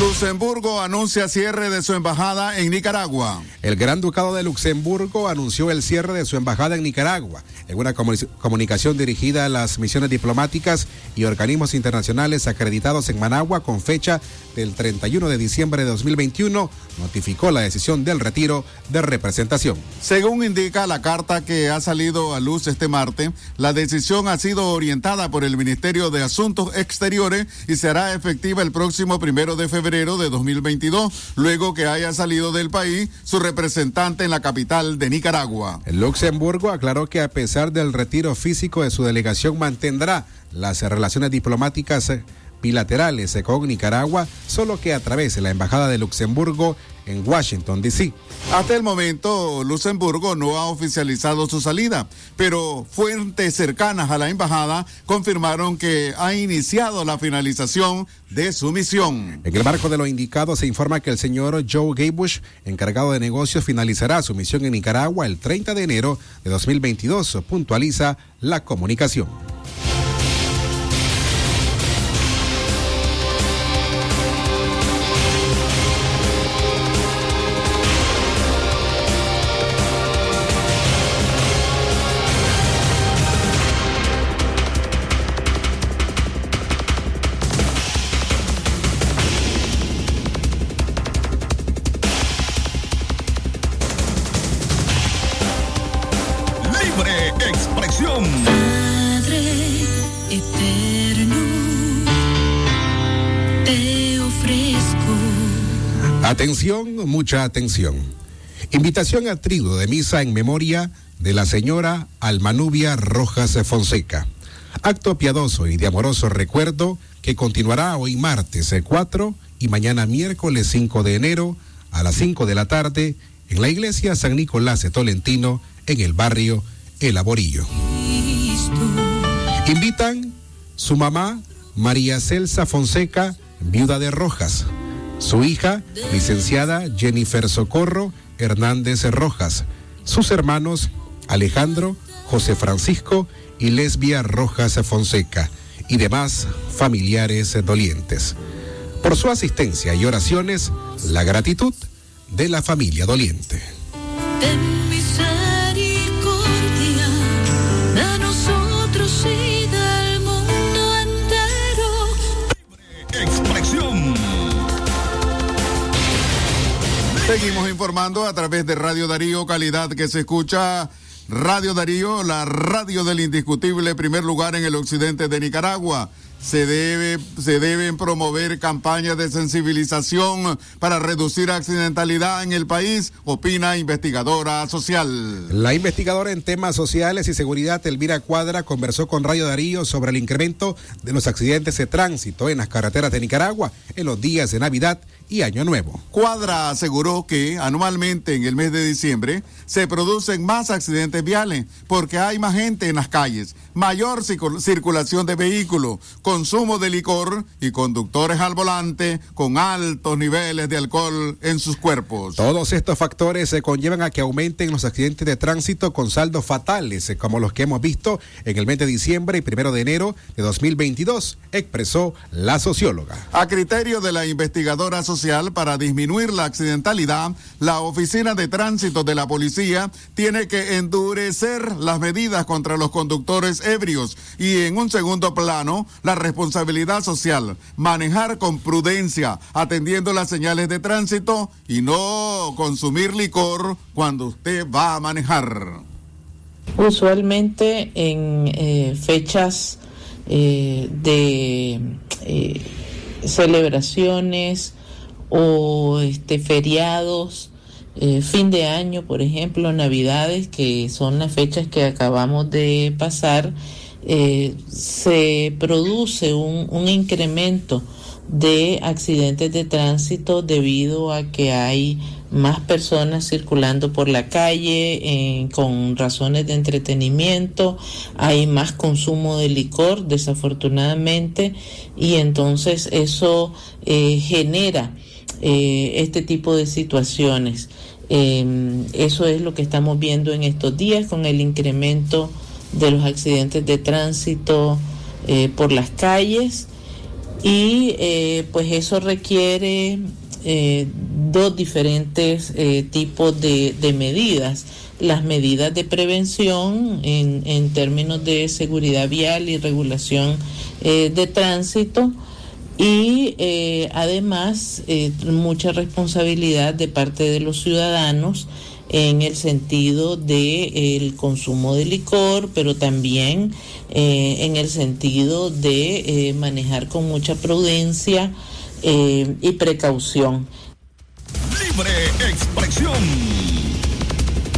Luxemburgo 0.03 0.81
anuncia 0.81 1.29
cierre 1.29 1.71
de 1.71 1.81
su 1.81 1.95
embajada 1.95 2.59
en 2.59 2.71
Nicaragua. 2.71 3.41
El 3.63 3.77
Gran 3.77 4.01
Ducado 4.01 4.35
de 4.35 4.43
Luxemburgo 4.43 5.29
anunció 5.29 5.71
el 5.71 5.81
cierre 5.81 6.13
de 6.13 6.25
su 6.25 6.37
embajada 6.37 6.75
en 6.75 6.83
Nicaragua 6.83 7.45
en 7.69 7.79
una 7.79 7.95
comunicación 7.95 8.99
dirigida 8.99 9.47
a 9.47 9.49
las 9.49 9.79
misiones 9.79 10.11
diplomáticas 10.11 10.89
y 11.15 11.23
organismos 11.23 11.73
internacionales 11.75 12.49
acreditados 12.49 13.09
en 13.11 13.21
Managua 13.21 13.61
con 13.63 13.81
fecha 13.81 14.21
del 14.57 14.75
31 14.75 15.29
de 15.29 15.39
diciembre 15.39 15.85
de 15.85 15.91
2021, 15.91 16.69
notificó 16.99 17.53
la 17.53 17.61
decisión 17.61 18.05
del 18.05 18.19
retiro 18.19 18.65
de 18.91 19.03
representación. 19.03 19.79
Según 20.01 20.43
indica 20.45 20.87
la 20.89 21.01
carta 21.01 21.43
que 21.43 21.71
ha 21.71 21.81
salido 21.81 22.35
a 22.35 22.41
luz 22.41 22.67
este 22.67 22.89
martes, 22.89 23.31
la 23.57 23.73
decisión 23.73 24.27
ha 24.27 24.37
sido 24.37 24.71
orientada 24.71 25.31
por 25.31 25.45
el 25.45 25.57
Ministerio 25.57 26.11
de 26.11 26.23
Asuntos 26.25 26.77
Exteriores 26.77 27.47
y 27.69 27.77
será 27.77 28.13
efectiva 28.15 28.63
el 28.63 28.73
próximo 28.73 29.21
primero 29.21 29.57
de 29.57 29.69
febrero 29.69 29.92
de 29.93 30.31
2022, 30.31 31.35
luego 31.37 31.75
que 31.75 31.85
haya 31.85 32.15
salido 32.15 32.51
del 32.51 32.71
país 32.71 33.11
su 33.25 33.39
representante 33.39 34.25
en 34.25 34.31
la 34.31 34.41
capital 34.41 34.99
de 34.99 35.11
Nicaragua. 35.11 35.81
El 35.85 36.01
Luxemburgo 36.01 36.71
aclaró 36.71 37.07
que 37.09 37.21
a 37.21 37.29
pesar 37.29 37.73
del 37.73 37.93
retiro 37.93 38.35
físico 38.35 38.83
de 38.83 38.91
su 38.91 39.05
delegación 39.05 39.59
mantendrá 39.59 40.25
las 40.51 40.81
relaciones 40.81 41.31
diplomáticas 41.31 42.11
bilaterales 42.63 43.37
con 43.45 43.69
Nicaragua, 43.69 44.27
solo 44.47 44.81
que 44.81 44.95
a 44.95 45.01
través 45.01 45.35
de 45.35 45.43
la 45.43 45.51
Embajada 45.51 45.89
de 45.89 45.99
Luxemburgo 45.99 46.77
en 47.07 47.27
Washington, 47.27 47.83
D.C. 47.83 48.13
Hasta 48.53 48.77
el 48.77 48.83
momento, 48.83 49.65
Luxemburgo 49.65 50.37
no 50.37 50.57
ha 50.59 50.67
oficializado 50.67 51.49
su 51.49 51.61
salida, 51.61 52.09
pero 52.37 52.87
fuentes 52.89 53.55
cercanas 53.55 54.11
a 54.11 54.19
la 54.19 54.29
embajada 54.29 54.87
confirmaron 55.07 55.79
que 55.79 56.15
ha 56.19 56.35
iniciado 56.35 57.05
la 57.05 57.19
finalización 57.19 58.07
de 58.31 58.53
su 58.53 58.73
misión. 58.73 59.41
En 59.45 59.57
el 59.57 59.65
marco 59.65 59.89
de 59.89 59.99
lo 59.99 60.07
indicado, 60.07 60.57
se 60.57 60.67
informa 60.67 61.01
que 61.01 61.11
el 61.11 61.19
señor 61.19 61.65
Joe 61.71 61.93
Gaybush, 61.95 62.39
encargado 62.65 63.13
de 63.13 63.21
negocios, 63.21 63.65
finalizará 63.65 64.23
su 64.23 64.35
misión 64.35 64.65
en 64.65 64.73
Nicaragua 64.73 65.27
el 65.27 65.39
30 65.39 65.75
de 65.75 65.83
enero 65.83 66.19
de 66.45 66.51
2022, 66.51 67.39
puntualiza 67.49 68.17
la 68.41 68.65
comunicación. 68.65 69.52
Atención, 106.33 106.97
mucha 107.11 107.45
atención. 107.45 107.95
Invitación 108.71 109.29
a 109.29 109.37
trigo 109.37 109.77
de 109.77 109.87
misa 109.87 110.23
en 110.23 110.33
memoria 110.33 110.91
de 111.19 111.35
la 111.35 111.45
señora 111.45 112.09
Almanubia 112.21 112.97
Rojas 112.97 113.59
Fonseca. 113.65 114.27
Acto 114.81 115.19
piadoso 115.19 115.67
y 115.67 115.77
de 115.77 115.87
amoroso 115.87 116.31
recuerdo 116.31 116.99
que 117.21 117.37
continuará 117.37 117.99
hoy 117.99 118.17
martes 118.17 118.75
4 118.83 119.35
y 119.59 119.69
mañana 119.69 120.07
miércoles 120.07 120.69
5 120.69 121.03
de 121.03 121.17
enero 121.17 121.59
a 121.91 122.03
las 122.03 122.15
5 122.15 122.47
de 122.47 122.55
la 122.55 122.65
tarde 122.65 123.15
en 123.51 123.61
la 123.61 123.69
iglesia 123.69 124.17
San 124.17 124.35
Nicolás 124.35 124.81
de 124.81 124.89
Tolentino 124.89 125.61
en 125.87 126.01
el 126.01 126.15
barrio 126.15 126.65
El 127.01 127.19
Aborillo. 127.19 127.67
Invitan 129.69 130.33
su 130.77 130.97
mamá 130.97 131.43
María 131.77 132.21
Celsa 132.21 132.65
Fonseca, 132.65 133.37
viuda 133.61 133.99
de 133.99 134.11
Rojas 134.11 134.65
su 135.23 135.45
hija, 135.45 135.83
licenciada 136.13 136.85
Jennifer 136.97 137.49
Socorro 137.49 138.13
Hernández 138.39 139.05
Rojas, 139.05 139.65
sus 140.05 140.31
hermanos 140.33 140.91
Alejandro, 141.29 141.97
José 142.27 142.57
Francisco 142.57 143.29
y 143.59 143.71
Lesbia 143.71 144.23
Rojas 144.23 144.79
Fonseca 144.83 145.49
y 145.89 145.97
demás 145.97 146.49
familiares 146.77 147.57
dolientes. 147.65 148.35
Por 149.03 149.17
su 149.17 149.31
asistencia 149.31 149.95
y 149.95 150.05
oraciones, 150.05 150.73
la 151.09 151.23
gratitud 151.23 151.75
de 152.31 152.49
la 152.49 152.61
familia 152.61 153.07
doliente. 153.07 153.63
Seguimos 167.33 167.71
informando 167.71 168.27
a 168.27 168.35
través 168.35 168.67
de 168.67 168.75
Radio 168.75 169.09
Darío, 169.09 169.47
calidad 169.47 169.89
que 169.89 170.07
se 170.07 170.21
escucha. 170.21 170.91
Radio 171.31 171.73
Darío, 171.73 172.23
la 172.23 172.45
radio 172.45 173.05
del 173.05 173.21
indiscutible 173.21 173.95
primer 173.95 174.23
lugar 174.23 174.55
en 174.55 174.67
el 174.67 174.75
occidente 174.75 175.29
de 175.29 175.41
Nicaragua. 175.41 176.11
Se, 176.43 176.67
debe, 176.67 177.19
se 177.43 177.59
deben 177.59 177.97
promover 177.97 178.59
campañas 178.59 179.17
de 179.17 179.31
sensibilización 179.31 180.59
para 180.79 180.99
reducir 180.99 181.51
accidentalidad 181.51 182.43
en 182.43 182.53
el 182.53 182.67
país, 182.67 183.15
opina 183.25 183.79
investigadora 183.79 184.69
social. 184.69 185.63
La 185.63 185.73
investigadora 185.73 186.33
en 186.33 186.43
temas 186.43 186.77
sociales 186.77 187.29
y 187.29 187.35
seguridad, 187.35 187.87
Elvira 187.87 188.21
Cuadra, 188.21 188.63
conversó 188.63 189.09
con 189.09 189.25
Radio 189.25 189.47
Darío 189.47 189.87
sobre 189.87 190.11
el 190.11 190.19
incremento 190.19 190.77
de 191.03 191.15
los 191.15 191.27
accidentes 191.27 191.79
de 191.79 191.87
tránsito 191.87 192.51
en 192.51 192.59
las 192.59 192.69
carreteras 192.69 193.11
de 193.11 193.21
Nicaragua 193.21 193.73
en 193.97 194.05
los 194.05 194.21
días 194.21 194.51
de 194.51 194.59
Navidad 194.59 195.01
y 195.33 195.41
Año 195.41 195.65
Nuevo. 195.65 195.99
Cuadra 196.11 196.69
aseguró 196.69 197.27
que 197.27 197.59
anualmente 197.59 198.35
en 198.35 198.45
el 198.45 198.55
mes 198.55 198.71
de 198.71 198.87
diciembre 198.87 199.43
se 199.65 199.89
producen 199.89 200.45
más 200.45 200.69
accidentes 200.69 201.25
viales 201.25 201.65
porque 201.87 202.19
hay 202.19 202.39
más 202.39 202.55
gente 202.55 202.91
en 202.91 202.97
las 202.97 203.09
calles, 203.09 203.57
mayor 203.75 204.23
circulación 204.25 205.27
de 205.27 205.37
vehículos, 205.37 205.99
consumo 206.23 206.79
de 206.79 206.91
licor 206.91 207.45
y 207.61 207.71
conductores 207.71 208.41
al 208.41 208.55
volante 208.55 209.21
con 209.35 209.59
altos 209.59 210.19
niveles 210.19 210.69
de 210.69 210.77
alcohol 210.77 211.39
en 211.43 211.59
sus 211.59 211.77
cuerpos. 211.77 212.37
Todos 212.37 212.73
estos 212.73 212.99
factores 212.99 213.49
se 213.49 213.63
conllevan 213.63 214.03
a 214.03 214.11
que 214.11 214.21
aumenten 214.21 214.71
los 214.71 214.85
accidentes 214.85 215.27
de 215.27 215.37
tránsito 215.37 215.93
con 215.93 216.11
saldos 216.11 216.45
fatales, 216.45 217.09
eh, 217.11 217.17
como 217.17 217.41
los 217.41 217.53
que 217.53 217.63
hemos 217.63 217.81
visto 217.81 218.21
en 218.45 218.59
el 218.59 218.67
mes 218.67 218.79
de 218.79 218.87
diciembre 218.87 219.39
y 219.39 219.43
primero 219.43 219.73
de 219.73 219.81
enero 219.81 220.15
de 220.37 220.43
2022, 220.43 221.39
expresó 221.53 222.15
la 222.31 222.59
socióloga. 222.59 223.17
A 223.33 223.47
criterio 223.49 224.01
de 224.01 224.13
la 224.13 224.27
investigadora 224.27 225.03
social 225.03 225.53
para 225.53 225.79
disminuir 225.79 226.33
la 226.33 226.45
accidentalidad, 226.45 227.33
la 227.61 227.81
Oficina 227.81 228.35
de 228.35 228.49
Tránsito 228.49 229.05
de 229.05 229.15
la 229.15 229.27
Policía 229.27 229.91
tiene 230.15 230.49
que 230.49 230.77
endurecer 230.77 231.77
las 231.77 232.01
medidas 232.01 232.45
contra 232.47 232.77
los 232.77 232.91
conductores 232.91 233.62
ebrios 233.67 234.17
y 234.39 234.63
en 234.63 234.77
un 234.77 234.91
segundo 234.91 235.35
plano, 235.35 235.87
la 236.03 236.15
responsabilidad 236.15 237.03
social, 237.03 237.57
manejar 237.77 238.39
con 238.39 238.59
prudencia, 238.59 239.39
atendiendo 239.53 240.13
las 240.13 240.29
señales 240.29 240.69
de 240.69 240.81
tránsito 240.81 241.51
y 241.69 241.83
no 241.83 242.55
consumir 242.57 243.15
licor 243.15 243.77
cuando 243.95 244.27
usted 244.27 244.67
va 244.71 244.97
a 244.97 245.01
manejar. 245.01 245.83
Usualmente 246.77 247.91
en 247.95 248.49
eh, 248.49 248.97
fechas 249.01 249.79
eh, 250.29 250.89
de 250.91 251.81
eh, 252.23 252.61
celebraciones 253.25 254.75
o 255.29 256.01
este, 256.01 256.39
feriados, 256.39 257.52
fin 258.23 258.51
de 258.51 258.67
año, 258.67 259.03
por 259.03 259.23
ejemplo, 259.23 259.73
Navidades, 259.73 260.49
que 260.49 260.89
son 260.89 261.19
las 261.19 261.33
fechas 261.33 261.67
que 261.69 261.85
acabamos 261.85 262.51
de 262.51 262.95
pasar, 262.99 263.53
se 264.69 265.55
produce 265.59 266.35
un, 266.35 266.89
incremento 266.89 267.83
de 268.29 268.81
accidentes 268.83 269.53
de 269.53 269.65
tránsito 269.65 270.43
debido 270.43 271.13
a 271.13 271.31
que 271.31 271.53
hay 271.53 271.99
más 272.33 272.61
personas 272.61 273.29
circulando 273.29 273.93
por 273.93 274.09
la 274.09 274.29
calle 274.29 274.95
eh, 275.03 275.49
con 275.53 275.97
razones 275.97 276.47
de 276.47 276.55
entretenimiento, 276.55 277.77
hay 278.17 278.47
más 278.47 278.73
consumo 278.73 279.37
de 279.37 279.51
licor 279.51 280.09
desafortunadamente 280.09 281.55
y 281.97 282.15
entonces 282.15 282.89
eso 282.91 283.53
eh, 283.85 284.19
genera 284.19 284.95
eh, 285.41 285.95
este 285.97 286.23
tipo 286.23 286.55
de 286.55 286.67
situaciones. 286.67 287.69
Em, 288.09 288.85
eso 288.93 289.27
es 289.27 289.41
lo 289.41 289.55
que 289.55 289.63
estamos 289.63 289.99
viendo 289.99 290.33
en 290.33 290.43
estos 290.43 290.77
días 290.77 291.07
con 291.07 291.25
el 291.25 291.41
incremento 291.41 292.31
de 292.73 292.91
los 292.91 293.05
accidentes 293.05 293.65
de 293.65 293.79
tránsito 293.79 294.79
por 295.55 295.71
las 295.71 295.91
calles 295.91 296.67
y 297.45 297.95
pues 298.51 298.73
eso 298.73 298.99
requiere 298.99 300.01
eh, 300.45 300.89
dos 301.31 301.55
diferentes 301.55 302.53
eh, 302.57 302.85
tipos 302.91 303.41
de, 303.41 303.95
medidas. 303.97 304.65
Las 304.99 305.23
medidas 305.23 305.73
de 305.73 305.85
prevención 305.85 307.01
en, 307.05 307.43
en, 307.47 307.71
términos 307.71 308.25
de 308.25 308.49
seguridad 308.49 309.09
vial 309.09 309.49
y 309.49 309.57
regulación 309.59 310.37
eh, 310.83 311.13
de 311.15 311.27
tránsito 311.29 312.13
y 312.79 313.37
además 313.95 314.83
mucha 315.27 315.73
responsabilidad 315.73 316.75
de 316.75 316.89
parte 316.89 317.25
de 317.25 317.41
los 317.41 317.63
ciudadanos 317.63 318.49
en 318.89 319.23
el 319.23 319.37
sentido 319.37 320.17
de 320.17 320.97
el 320.97 321.17
consumo 321.17 321.75
de 321.75 321.85
licor, 321.85 322.51
pero 322.55 322.77
también 322.77 323.55
en 323.91 324.57
el 324.57 324.69
sentido 324.69 325.51
de 325.51 326.35
manejar 326.39 326.89
con 326.89 327.09
mucha 327.09 327.35
prudencia 327.35 328.33
eh, 328.83 329.37
y 329.41 329.53
precaución. 329.53 330.49
Libre 331.61 332.07
expresión. 332.29 332.93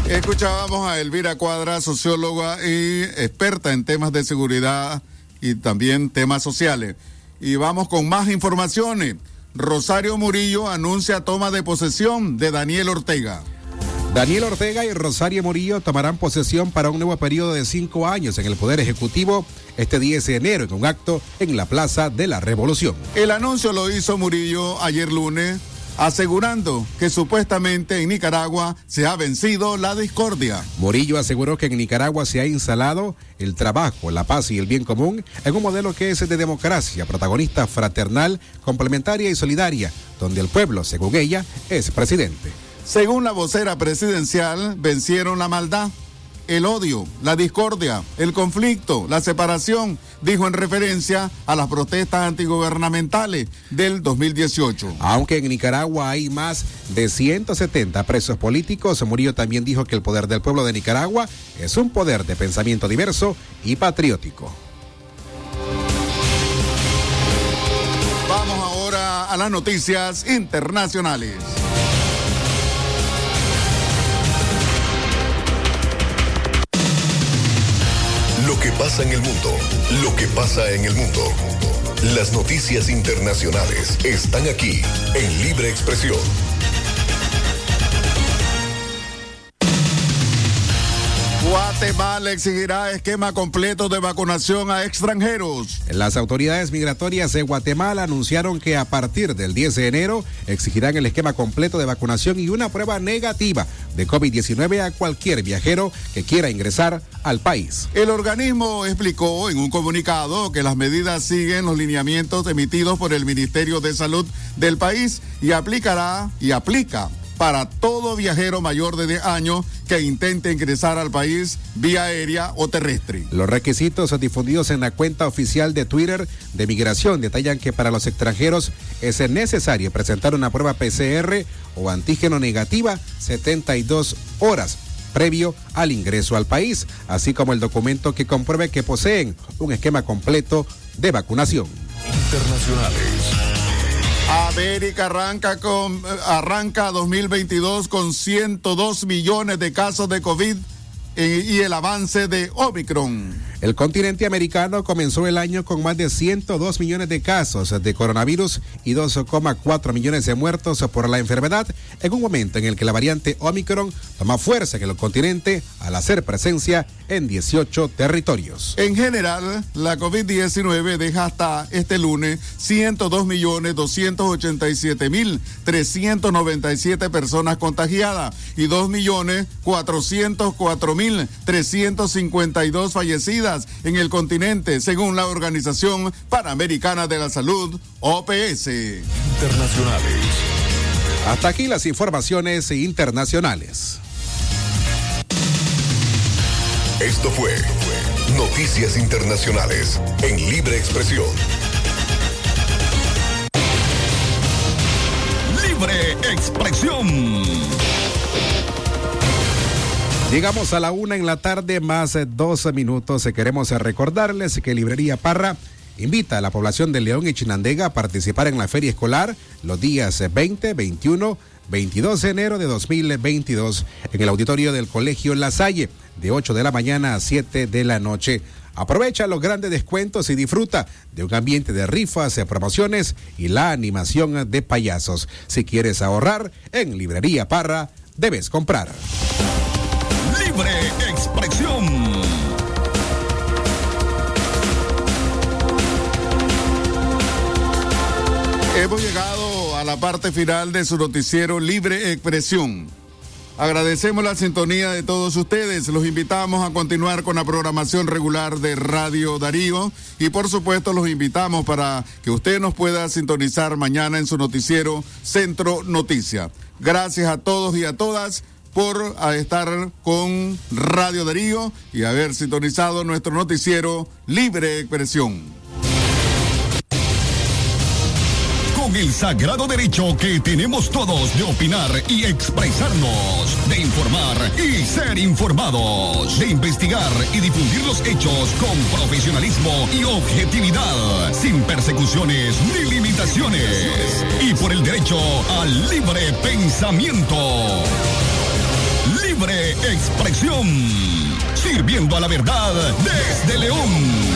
Escuchábamos 0.08 0.88
a 0.88 0.98
Elvira 0.98 1.36
Cuadra, 1.36 1.80
socióloga 1.82 2.58
y 2.66 3.02
experta 3.02 3.72
en 3.72 3.84
temas 3.84 4.12
de 4.12 4.24
seguridad 4.24 5.02
y 5.42 5.56
también 5.56 6.08
temas 6.08 6.42
sociales. 6.42 6.96
Y 7.40 7.56
vamos 7.56 7.88
con 7.88 8.08
más 8.08 8.28
informaciones. 8.28 9.16
Rosario 9.54 10.16
Murillo 10.16 10.68
anuncia 10.68 11.20
toma 11.20 11.50
de 11.50 11.62
posesión 11.62 12.36
de 12.36 12.50
Daniel 12.50 12.88
Ortega. 12.88 13.42
Daniel 14.14 14.44
Ortega 14.44 14.84
y 14.84 14.92
Rosario 14.92 15.42
Murillo 15.42 15.80
tomarán 15.80 16.18
posesión 16.18 16.70
para 16.70 16.90
un 16.90 16.98
nuevo 16.98 17.16
periodo 17.16 17.52
de 17.52 17.64
cinco 17.64 18.06
años 18.06 18.38
en 18.38 18.46
el 18.46 18.54
Poder 18.54 18.78
Ejecutivo 18.78 19.44
este 19.76 19.98
10 19.98 20.26
de 20.26 20.36
enero 20.36 20.64
en 20.64 20.72
un 20.72 20.86
acto 20.86 21.20
en 21.40 21.56
la 21.56 21.66
Plaza 21.66 22.10
de 22.10 22.28
la 22.28 22.38
Revolución. 22.38 22.94
El 23.16 23.32
anuncio 23.32 23.72
lo 23.72 23.90
hizo 23.90 24.16
Murillo 24.16 24.80
ayer 24.82 25.12
lunes 25.12 25.58
asegurando 25.96 26.86
que 26.98 27.10
supuestamente 27.10 28.00
en 28.00 28.08
Nicaragua 28.08 28.76
se 28.86 29.06
ha 29.06 29.16
vencido 29.16 29.76
la 29.76 29.94
discordia. 29.94 30.64
Murillo 30.78 31.18
aseguró 31.18 31.56
que 31.56 31.66
en 31.66 31.76
Nicaragua 31.76 32.26
se 32.26 32.40
ha 32.40 32.46
instalado 32.46 33.16
el 33.38 33.54
trabajo, 33.54 34.10
la 34.10 34.24
paz 34.24 34.50
y 34.50 34.58
el 34.58 34.66
bien 34.66 34.84
común 34.84 35.24
en 35.44 35.56
un 35.56 35.62
modelo 35.62 35.94
que 35.94 36.10
es 36.10 36.28
de 36.28 36.36
democracia, 36.36 37.06
protagonista 37.06 37.66
fraternal, 37.66 38.40
complementaria 38.64 39.30
y 39.30 39.34
solidaria, 39.34 39.92
donde 40.20 40.40
el 40.40 40.48
pueblo, 40.48 40.84
según 40.84 41.14
ella, 41.16 41.44
es 41.70 41.90
presidente. 41.90 42.50
Según 42.84 43.24
la 43.24 43.32
vocera 43.32 43.78
presidencial, 43.78 44.76
vencieron 44.78 45.38
la 45.38 45.48
maldad, 45.48 45.90
el 46.48 46.66
odio, 46.66 47.06
la 47.22 47.36
discordia, 47.36 48.02
el 48.18 48.32
conflicto, 48.32 49.06
la 49.08 49.20
separación, 49.20 49.98
dijo 50.20 50.46
en 50.46 50.52
referencia 50.52 51.30
a 51.46 51.56
las 51.56 51.68
protestas 51.68 52.28
antigubernamentales 52.28 53.48
del 53.70 54.02
2018. 54.02 54.96
Aunque 55.00 55.38
en 55.38 55.48
Nicaragua 55.48 56.10
hay 56.10 56.30
más 56.30 56.64
de 56.94 57.08
170 57.08 58.02
presos 58.04 58.36
políticos, 58.36 59.02
Murillo 59.02 59.34
también 59.34 59.64
dijo 59.64 59.84
que 59.84 59.94
el 59.94 60.02
poder 60.02 60.28
del 60.28 60.40
pueblo 60.42 60.64
de 60.64 60.72
Nicaragua 60.72 61.28
es 61.60 61.76
un 61.76 61.90
poder 61.90 62.24
de 62.24 62.36
pensamiento 62.36 62.88
diverso 62.88 63.36
y 63.64 63.76
patriótico. 63.76 64.52
Vamos 68.28 68.58
ahora 68.58 69.24
a 69.24 69.36
las 69.36 69.50
noticias 69.50 70.26
internacionales. 70.28 71.34
Que 78.64 78.72
pasa 78.72 79.02
en 79.02 79.10
el 79.10 79.20
mundo, 79.20 79.50
lo 80.02 80.16
que 80.16 80.26
pasa 80.28 80.70
en 80.70 80.86
el 80.86 80.94
mundo. 80.94 81.20
Las 82.16 82.32
noticias 82.32 82.88
internacionales 82.88 83.98
están 84.02 84.48
aquí 84.48 84.80
en 85.14 85.42
Libre 85.42 85.68
Expresión. 85.68 86.16
Guatemala 91.50 92.32
exigirá 92.32 92.90
esquema 92.92 93.32
completo 93.34 93.90
de 93.90 93.98
vacunación 93.98 94.70
a 94.70 94.84
extranjeros. 94.84 95.82
Las 95.90 96.16
autoridades 96.16 96.70
migratorias 96.70 97.32
de 97.34 97.42
Guatemala 97.42 98.04
anunciaron 98.04 98.60
que 98.60 98.78
a 98.78 98.86
partir 98.86 99.34
del 99.36 99.52
10 99.52 99.74
de 99.74 99.88
enero 99.88 100.24
exigirán 100.46 100.96
el 100.96 101.04
esquema 101.04 101.34
completo 101.34 101.76
de 101.78 101.84
vacunación 101.84 102.40
y 102.40 102.48
una 102.48 102.70
prueba 102.70 102.98
negativa 102.98 103.66
de 103.94 104.06
COVID-19 104.08 104.80
a 104.80 104.90
cualquier 104.92 105.42
viajero 105.42 105.92
que 106.14 106.24
quiera 106.24 106.48
ingresar 106.48 107.02
al 107.22 107.40
país. 107.40 107.88
El 107.92 108.08
organismo 108.08 108.86
explicó 108.86 109.50
en 109.50 109.58
un 109.58 109.68
comunicado 109.68 110.50
que 110.50 110.62
las 110.62 110.76
medidas 110.76 111.24
siguen 111.24 111.66
los 111.66 111.76
lineamientos 111.76 112.46
emitidos 112.46 112.98
por 112.98 113.12
el 113.12 113.26
Ministerio 113.26 113.80
de 113.80 113.92
Salud 113.92 114.26
del 114.56 114.78
país 114.78 115.20
y 115.42 115.52
aplicará 115.52 116.30
y 116.40 116.52
aplica 116.52 117.10
para 117.36 117.68
todo 117.68 118.16
viajero 118.16 118.60
mayor 118.60 118.96
de 118.96 119.06
10 119.06 119.24
años 119.24 119.64
que 119.88 120.00
intente 120.00 120.52
ingresar 120.52 120.98
al 120.98 121.10
país 121.10 121.58
vía 121.74 122.04
aérea 122.04 122.52
o 122.56 122.68
terrestre. 122.68 123.24
Los 123.30 123.48
requisitos 123.48 124.18
difundidos 124.18 124.70
en 124.70 124.80
la 124.80 124.90
cuenta 124.90 125.26
oficial 125.26 125.74
de 125.74 125.84
Twitter 125.84 126.28
de 126.52 126.66
migración 126.66 127.20
detallan 127.20 127.58
que 127.58 127.72
para 127.72 127.90
los 127.90 128.06
extranjeros 128.06 128.72
es 129.00 129.18
necesario 129.30 129.90
presentar 129.90 130.34
una 130.34 130.50
prueba 130.50 130.74
PCR 130.74 131.44
o 131.76 131.90
antígeno 131.90 132.38
negativa 132.38 132.98
72 133.18 134.16
horas 134.38 134.78
previo 135.14 135.54
al 135.72 135.92
ingreso 135.92 136.36
al 136.36 136.44
país, 136.44 136.86
así 137.08 137.32
como 137.32 137.54
el 137.54 137.60
documento 137.60 138.14
que 138.14 138.26
compruebe 138.26 138.68
que 138.68 138.82
poseen 138.82 139.34
un 139.58 139.72
esquema 139.72 140.02
completo 140.02 140.66
de 140.98 141.12
vacunación. 141.12 141.66
Internacionales. 142.06 143.43
América 144.28 145.06
arranca 145.06 145.58
con 145.58 146.02
arranca 146.26 146.90
2022 146.90 147.88
con 147.88 148.12
102 148.12 149.06
millones 149.06 149.58
de 149.58 149.72
casos 149.72 150.08
de 150.08 150.22
COVID 150.22 150.56
y 151.16 151.60
el 151.60 151.72
avance 151.72 152.28
de 152.28 152.50
Omicron. 152.54 153.34
El 153.64 153.74
continente 153.74 154.26
americano 154.26 154.84
comenzó 154.84 155.26
el 155.26 155.38
año 155.38 155.64
con 155.64 155.82
más 155.82 155.96
de 155.96 156.10
102 156.10 156.80
millones 156.80 157.08
de 157.08 157.22
casos 157.22 157.82
de 157.82 157.94
coronavirus 157.94 158.60
y 158.84 158.92
2,4 158.92 159.94
millones 159.94 160.26
de 160.26 160.34
muertos 160.34 160.84
por 160.92 161.08
la 161.08 161.18
enfermedad, 161.18 161.66
en 162.02 162.12
un 162.12 162.20
momento 162.20 162.58
en 162.58 162.66
el 162.66 162.76
que 162.76 162.84
la 162.84 162.92
variante 162.92 163.38
Omicron 163.38 163.90
toma 164.18 164.36
fuerza 164.36 164.76
en 164.76 164.82
el 164.82 164.96
continente 164.96 165.62
al 165.80 165.94
hacer 165.94 166.22
presencia 166.26 166.86
en 167.08 167.26
18 167.26 167.88
territorios. 167.88 168.74
En 168.76 168.96
general, 168.96 169.64
la 169.72 169.96
COVID-19 169.96 170.98
deja 170.98 171.24
hasta 171.24 171.66
este 171.70 171.96
lunes 171.96 172.40
102 172.58 173.24
millones 173.24 173.74
287 173.76 175.08
mil 175.08 175.40
397 175.64 177.08
personas 177.08 177.56
contagiadas 177.56 178.36
y 178.58 178.66
2 178.66 178.90
millones 178.90 179.46
404 179.62 180.94
mil 180.94 181.26
352 181.46 182.92
fallecidas 182.92 183.53
en 183.84 183.96
el 183.96 184.08
continente, 184.08 184.80
según 184.80 185.16
la 185.16 185.26
Organización 185.26 186.12
Panamericana 186.28 187.06
de 187.06 187.18
la 187.18 187.30
Salud, 187.30 187.80
OPS. 188.00 188.66
Internacionales. 188.66 190.16
Hasta 191.26 191.48
aquí 191.48 191.68
las 191.68 191.86
informaciones 191.86 192.70
internacionales. 192.70 193.98
Esto 197.00 197.30
fue 197.30 197.54
Noticias 198.36 198.96
Internacionales 198.96 200.00
en 200.22 200.36
Libre 200.36 200.76
Expresión. 200.76 201.26
Libre 205.66 206.12
Expresión. 206.32 207.63
Llegamos 210.34 210.72
a 210.72 210.80
la 210.80 210.90
una 210.90 211.14
en 211.14 211.26
la 211.26 211.36
tarde, 211.36 211.78
más 211.78 212.18
12 212.26 212.72
minutos. 212.72 213.28
Queremos 213.32 213.70
recordarles 213.70 214.60
que 214.60 214.74
Librería 214.74 215.16
Parra 215.16 215.56
invita 215.96 216.38
a 216.38 216.40
la 216.40 216.50
población 216.50 216.90
de 216.90 217.00
León 217.00 217.24
y 217.28 217.34
Chinandega 217.34 217.86
a 217.86 217.94
participar 217.94 218.48
en 218.48 218.58
la 218.58 218.66
feria 218.66 218.90
escolar 218.90 219.36
los 219.62 219.80
días 219.80 220.24
20, 220.34 220.74
21, 220.74 221.38
22 221.70 222.20
de 222.20 222.30
enero 222.30 222.58
de 222.58 222.64
2022 222.64 223.86
en 224.12 224.20
el 224.20 224.28
auditorio 224.28 224.72
del 224.72 224.88
Colegio 224.88 225.36
La 225.36 225.52
Salle, 225.52 225.88
de 226.20 226.32
8 226.32 226.52
de 226.52 226.64
la 226.64 226.72
mañana 226.72 227.14
a 227.14 227.20
7 227.20 227.68
de 227.68 227.84
la 227.84 228.00
noche. 228.00 228.40
Aprovecha 228.74 229.28
los 229.28 229.40
grandes 229.40 229.70
descuentos 229.70 230.30
y 230.30 230.34
disfruta 230.34 230.88
de 231.12 231.22
un 231.22 231.32
ambiente 231.32 231.72
de 231.72 231.86
rifas, 231.86 232.40
promociones 232.48 233.14
y 233.38 233.46
la 233.46 233.70
animación 233.70 234.50
de 234.50 234.62
payasos. 234.62 235.28
Si 235.46 235.64
quieres 235.64 236.02
ahorrar, 236.02 236.50
en 236.72 236.98
Librería 236.98 237.46
Parra 237.46 237.90
debes 238.16 238.50
comprar. 238.50 238.88
Libre 240.38 240.70
expresión. 241.08 241.86
Hemos 248.76 249.02
llegado 249.02 249.76
a 249.76 249.84
la 249.84 249.96
parte 249.98 250.32
final 250.32 250.72
de 250.72 250.84
su 250.84 250.96
noticiero 250.96 251.60
Libre 251.60 252.12
Expresión. 252.12 252.88
Agradecemos 253.56 254.24
la 254.24 254.34
sintonía 254.34 254.90
de 254.90 255.04
todos 255.04 255.36
ustedes. 255.36 255.86
Los 255.86 256.04
invitamos 256.04 256.68
a 256.68 256.72
continuar 256.72 257.22
con 257.22 257.36
la 257.36 257.44
programación 257.44 258.08
regular 258.08 258.58
de 258.58 258.74
Radio 258.74 259.38
Darío 259.38 259.92
y 260.18 260.30
por 260.30 260.48
supuesto 260.48 260.92
los 260.92 261.08
invitamos 261.08 261.64
para 261.64 262.04
que 262.22 262.32
usted 262.32 262.58
nos 262.58 262.74
pueda 262.74 263.08
sintonizar 263.08 263.76
mañana 263.76 264.18
en 264.18 264.26
su 264.26 264.36
noticiero 264.36 265.04
Centro 265.22 265.84
Noticia. 265.84 266.50
Gracias 266.80 267.28
a 267.28 267.38
todos 267.38 267.76
y 267.76 267.84
a 267.84 267.96
todas 267.96 268.42
por 268.74 269.14
estar 269.34 269.68
con 270.02 270.58
Radio 270.72 271.24
Darío 271.24 271.72
y 271.92 272.02
haber 272.02 272.34
sintonizado 272.34 273.04
nuestro 273.04 273.32
noticiero 273.32 274.08
Libre 274.26 274.80
Expresión. 274.80 275.54
Con 278.76 278.96
el 278.96 279.12
sagrado 279.12 279.66
derecho 279.66 280.16
que 280.16 280.40
tenemos 280.40 280.90
todos 280.90 281.34
de 281.38 281.44
opinar 281.44 281.90
y 282.08 282.24
expresarnos, 282.24 283.68
de 283.68 283.80
informar 283.80 284.36
y 284.58 284.84
ser 284.84 285.16
informados, 285.18 286.38
de 286.38 286.48
investigar 286.48 287.12
y 287.32 287.40
difundir 287.40 287.86
los 287.86 288.00
hechos 288.00 288.50
con 288.60 288.76
profesionalismo 288.98 289.88
y 289.98 290.04
objetividad, 290.04 291.32
sin 291.32 291.62
persecuciones 291.62 292.56
ni 292.74 292.90
limitaciones, 292.90 294.24
y 294.42 294.52
por 294.54 294.72
el 294.72 294.82
derecho 294.82 295.18
al 295.60 295.88
libre 295.88 296.32
pensamiento 296.42 297.36
libre 299.34 299.72
expresión. 299.92 300.66
Sirviendo 301.54 302.16
a 302.16 302.20
la 302.20 302.28
verdad 302.28 302.72
desde 303.02 303.58
León. 303.58 304.34